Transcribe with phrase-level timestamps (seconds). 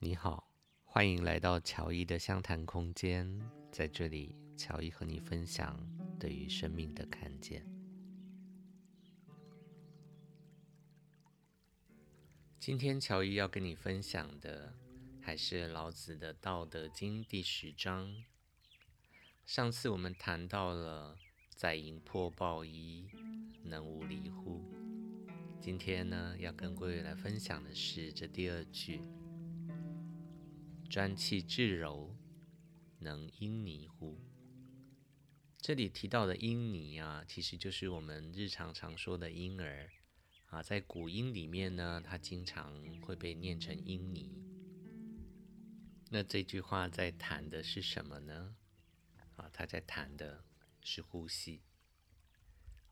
[0.00, 0.48] 你好，
[0.84, 3.28] 欢迎来到乔伊的相谈空间。
[3.72, 5.76] 在这里，乔伊和你分享
[6.20, 7.66] 对于生命的看见。
[12.60, 14.72] 今天，乔伊要跟你分享的
[15.20, 18.22] 还是老子的《道德经》第十章。
[19.44, 21.18] 上次我们谈到了
[21.56, 23.08] “载营破抱一，
[23.64, 24.62] 能无离乎”。
[25.60, 29.02] 今天呢，要跟各位来分享的是这第二句。
[30.88, 32.16] 专气致柔，
[33.00, 34.18] 能婴泥乎？
[35.58, 39.90] 这里提到的婴泥啊，其实就是我们日常常说的婴儿
[40.46, 40.62] 啊。
[40.62, 44.32] 在古音里面呢，它经常会被念成婴泥。
[46.10, 48.56] 那这句话在谈的是什么呢？
[49.36, 50.42] 啊，它在谈的
[50.82, 51.60] 是呼吸。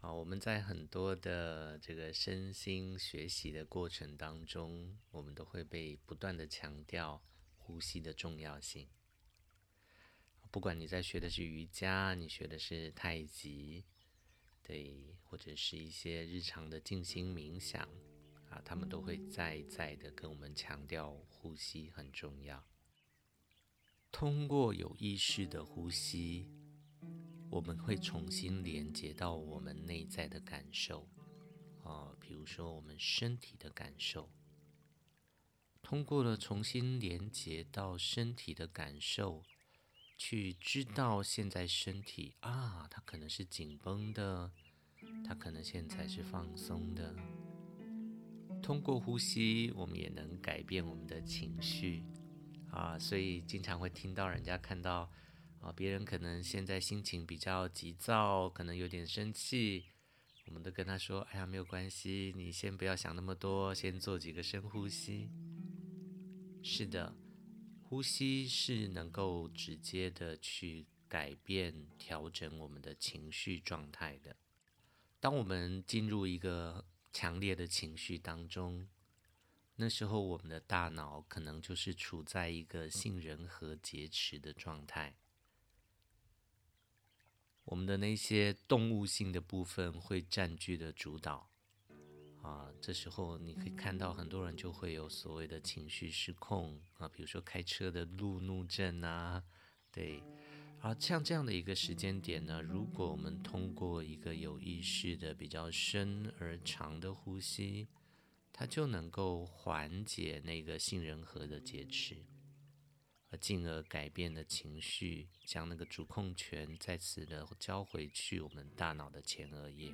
[0.00, 7.22] 啊，我们在很多的这个身心学习的过程当中，我们都会被不断的强调。
[7.66, 8.86] 呼吸的重要性，
[10.52, 13.84] 不管你在学的是瑜伽，你学的是太极，
[14.62, 17.82] 对，或者是一些日常的静心冥想
[18.48, 22.64] 啊，他们都会再再的跟我们强调呼吸很重要。
[24.12, 26.48] 通过有意识的呼吸，
[27.50, 31.08] 我们会重新连接到我们内在的感受
[31.82, 34.30] 啊，比如说我们身体的感受。
[35.88, 39.44] 通过了重新连接到身体的感受，
[40.18, 44.50] 去知道现在身体啊，它可能是紧绷的，
[45.24, 47.14] 它可能现在是放松的。
[48.60, 52.02] 通过呼吸，我们也能改变我们的情绪
[52.72, 55.08] 啊，所以经常会听到人家看到
[55.60, 59.84] 啊，别人可能现在心情比较急躁，可能有点生气，
[60.46, 65.30] 我们都跟他说：“哎呀，没有关系，你先不要想那么多，先做几个深呼吸。”
[66.68, 67.14] 是的，
[67.84, 74.36] 呼吸是能够直接的去改变、调整我们的情绪状态的。
[75.20, 78.88] 当我们进入一个强烈的情绪当中，
[79.76, 85.14] 那时候我们的大脑可能就是处在一个杏仁核劫持的状态，
[87.66, 91.48] 我们的那些动物性的部分会占据的主导。
[92.46, 99.42] 啊，这时候你可以看到很多人就会有所谓的情绪失控啊，比如说开车的路怒症啊，
[99.90, 100.22] 对，
[100.78, 107.88] 啊，像这样的一个时间点呢，如果我们通过一个有意识的比较深而长的呼吸，
[108.52, 112.24] 它就能够缓解那个杏仁核的劫持，
[113.30, 119.92] 而进而改变的情绪，将那个主控权再次的交回去我们大脑的前额叶。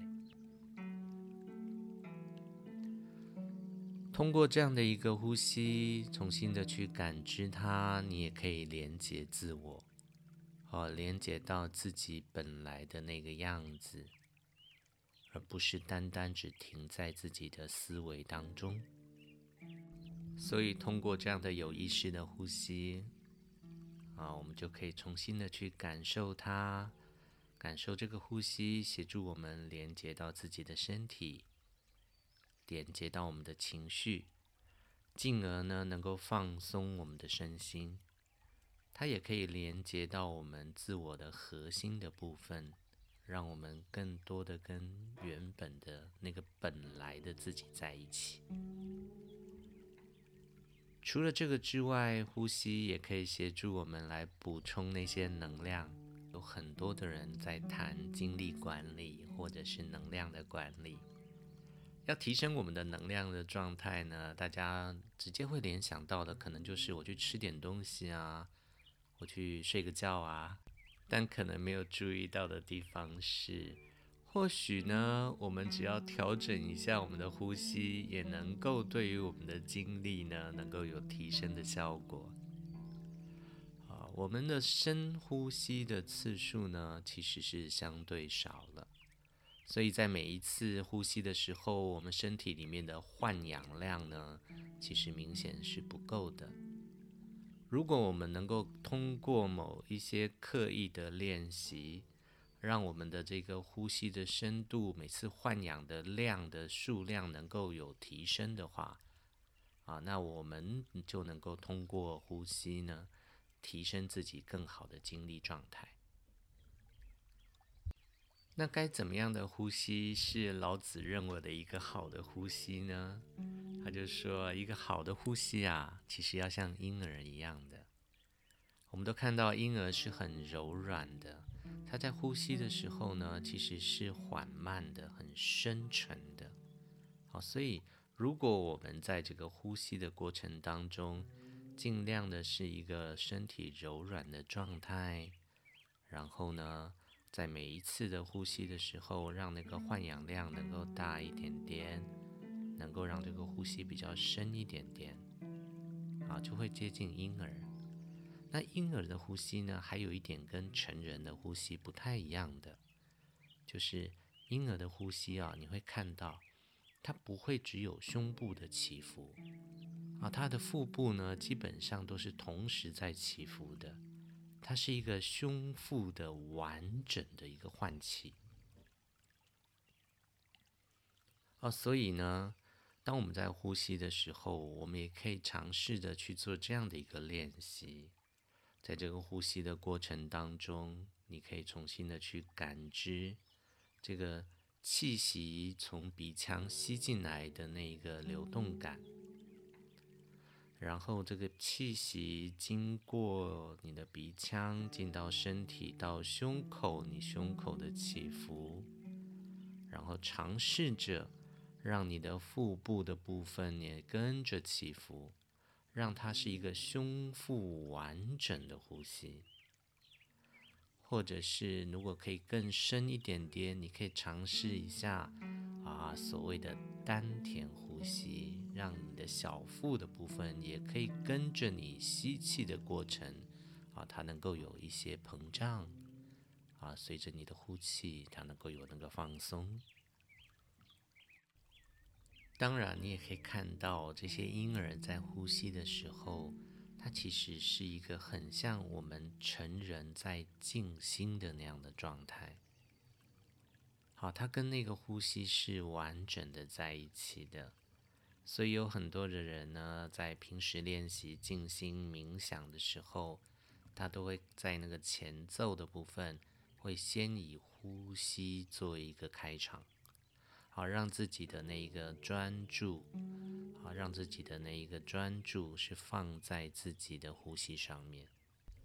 [4.12, 9.82] 通过这样的一个呼吸，重新的去感知它，你也可以连接自我，
[10.70, 14.04] 哦，连接到自己本来的那个样子，
[15.32, 18.78] 而不是单单只停在自己的思维当中。
[20.36, 23.02] 所以，通过这样的有意识的呼吸，
[24.14, 26.92] 啊，我们就可以重新的去感受它，
[27.56, 31.46] 感受这个呼吸，协助我们连接到自己的身体。
[32.68, 34.26] 连接到我们的情绪，
[35.14, 37.98] 进而呢能够放松我们的身心。
[38.94, 42.72] 它也可以连接到我们自我的核心的部分，
[43.26, 48.42] 让我们更多的跟原本的那个本来的自己在一起。
[51.00, 55.90] 除了这个之外，呼吸也可以协助我们来补充那些能量。
[56.32, 60.98] 有很多的人在谈精力管理，或者是能量的管理。
[62.06, 68.48] 要提升我们的能量的状态呢，大家直接会联想到的，可能就是我去吃点东西啊，
[69.18, 70.58] 我去睡个觉啊。
[71.08, 73.76] 但可能没有注意到的地方是，
[74.24, 82.32] 或许呢，我们只要调整一下我们的呼吸，也能够对于我们的精力呢，能够有提升的效果。
[83.88, 88.88] 啊，我们的深呼吸的次数呢，其实是相对少了。
[89.66, 94.40] 所以在每一次呼吸的时候，我们身体里面的换氧量呢，
[94.80, 96.52] 其实明显是不够的。
[97.68, 102.04] 如果我们能够通过某一些刻意的练习，
[102.60, 109.00] 让我们的这个呼吸的深度，每次换氧的量的数量能够有提升的话，
[109.86, 113.08] 啊，那我们就能够通过呼吸呢，
[113.62, 115.88] 提升自己更好的精力状态。
[118.54, 123.22] 那该怎么样的呼吸是老子认为的一个好的呼吸呢？
[123.82, 127.86] 他就说，一个好的呼吸啊，其实要像婴儿一样的。
[128.90, 131.42] 我们都看到婴儿是很柔软的，
[131.86, 136.52] 他在呼吸的时候呢，其实是缓慢的、很深沉的。
[137.30, 137.82] 好，所以
[138.14, 141.24] 如果我们在这个呼吸的过程当中，
[141.74, 145.32] 尽量的是一个身体柔软的状态，
[146.06, 146.92] 然后呢，
[147.32, 152.00] 在每一次的呼吸的时候，让那个换氧量能够大一点点。
[152.78, 155.16] 能够让这个呼吸比较深一点点，
[156.28, 157.54] 啊，就会接近婴儿。
[158.50, 162.76] 那婴儿的呼吸呢，还有一点跟成人的呼吸不太一样的，
[163.64, 164.10] 就是
[164.48, 166.40] 婴儿的呼吸啊，你会看到
[167.04, 169.32] 它不会只有胸部的起伏，
[170.20, 173.96] 啊，它的腹部呢，基本上都是同时在起伏的，
[174.72, 178.32] 它是一个胸腹的完整的一个换气。
[181.60, 182.54] 哦，所以呢。
[183.04, 188.12] 当我们在呼吸的时候，我们也可以尝试着去做这样的一个练习。
[188.80, 193.36] 在这个呼吸的过程当中，你可以重新的去感知
[194.00, 194.46] 这个
[194.80, 198.98] 气息从鼻腔吸进来的那一个流动感，
[200.82, 208.84] 然后这个气息经过你的鼻腔进到身体，到胸口，你胸口的起伏，
[209.88, 211.30] 然后尝试着。
[211.84, 215.32] 让你的腹部的部分也跟着起伏，
[215.92, 219.42] 让它是一个胸腹完整的呼吸。
[221.00, 225.28] 或者是如果可以更深一点点，你可以尝试一下
[225.84, 233.34] 啊，所谓的丹田呼吸，让你的小腹的部分也可以跟着你吸气的过程
[233.94, 235.86] 啊，它能够有一些膨胀
[236.80, 239.80] 啊，随着你的呼气，它能够有那个放松。
[242.56, 246.54] 当然，你也可以看到这些婴儿在呼吸的时候，
[246.98, 252.58] 它其实是一个很像我们成人在静心的那样的状态。
[254.14, 257.72] 好，它跟那个呼吸是完整的在一起的。
[258.44, 263.40] 所以有很多的人呢，在平时练习静心冥想的时候，
[263.94, 266.38] 他都会在那个前奏的部分，
[266.78, 269.84] 会先以呼吸做一个开场。
[270.68, 273.04] 好，让自己的那一个专注，
[273.82, 278.26] 好，让自己的那一个专注是放在自己的呼吸上面。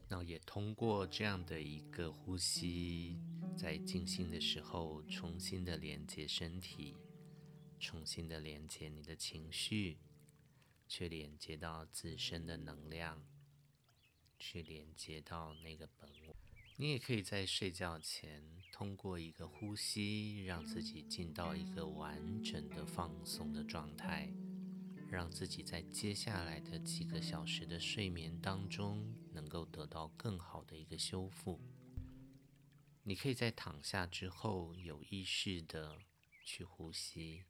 [0.10, 3.20] 那也通过这样的一个呼吸，
[3.58, 6.96] 在静心的时候，重新的连接身体，
[7.80, 9.98] 重新的连接你的情绪，
[10.88, 13.26] 去连接到自身的能量，
[14.38, 16.36] 去连接到那个本我。
[16.80, 24.32] 你也可以在睡觉前通过一个呼吸，让自己进到一个完整的放松的状态，
[25.10, 31.60] 让自己在接下来的几个小时的睡眠当中能够得到更好的一个修复。
[33.02, 35.98] 你可以在躺下之后有意识的
[36.44, 37.46] 去呼吸，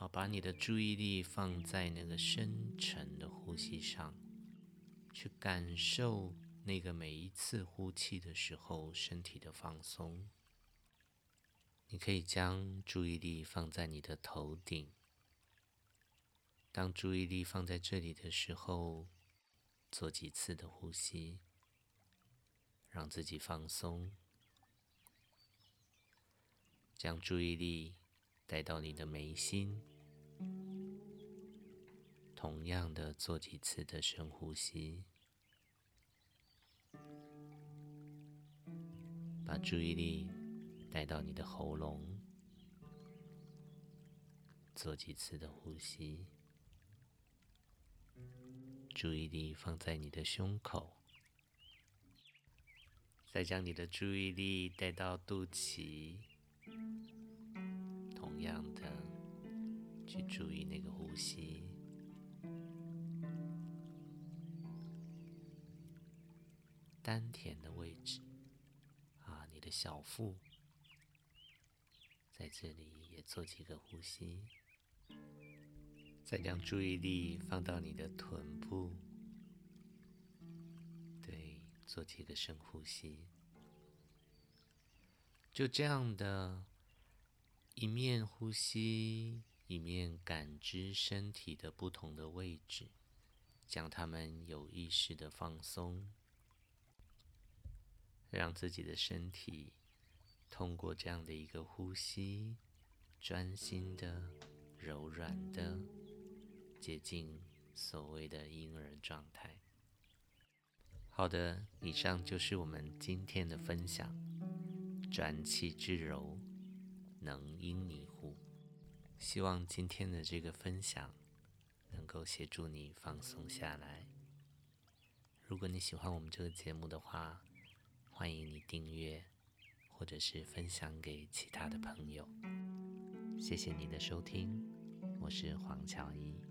[0.00, 4.14] 好，把你的注意力放在那个深沉的呼吸上，
[5.12, 6.34] 去感受。
[6.64, 10.30] 那个每一次呼气的时候，身体的放松，
[11.88, 14.90] 你可以将注意力放在你的头顶。
[16.72, 19.06] 当注意力放在这里的时候，
[19.90, 21.40] 做几次的呼吸，
[22.88, 24.10] 让自己放松。
[26.96, 27.96] 将注意力
[28.46, 29.82] 带到你的眉心，
[32.40, 35.04] 同样的做几次的深呼吸。
[39.44, 40.26] 把注意力
[40.90, 42.18] 带到你的喉咙，
[44.74, 46.24] 做几次的呼吸。
[48.94, 50.96] 注意力放在你的胸口，
[53.30, 56.16] 再将你的注意力带到肚脐，
[58.16, 58.90] 同样的
[60.06, 61.69] 去注意那个呼吸。
[67.02, 68.20] 丹田的位置
[69.24, 69.46] 啊。
[69.52, 70.38] 你的小腹
[72.32, 74.44] 在这里也做几个呼吸，
[76.24, 78.96] 再将注意力放到你的臀部，
[81.22, 83.26] 对，做几个深呼吸。
[85.52, 86.64] 就这样的，
[87.74, 92.88] 一面呼吸，一面感知身体的不同的位置，
[93.66, 96.08] 将它们有意识的放松。
[98.30, 99.72] 让自己的身体
[100.48, 102.56] 通过这样的一个呼吸，
[103.20, 104.30] 专心的、
[104.78, 105.78] 柔软的
[106.80, 107.42] 接近
[107.74, 109.58] 所谓的婴儿状态。
[111.08, 114.18] 好的，以上就是我们今天的分享。
[115.10, 116.38] 转气之柔，
[117.18, 118.36] 能婴你乎？
[119.18, 121.12] 希望今天的这个分享
[121.90, 124.06] 能够协助你放松下来。
[125.42, 127.42] 如果你喜欢我们这个节目的话，
[128.20, 129.24] 欢迎你订阅，
[129.88, 132.28] 或者是分享给其他的朋友。
[133.38, 134.62] 谢谢你的收听，
[135.18, 136.49] 我是黄乔伊。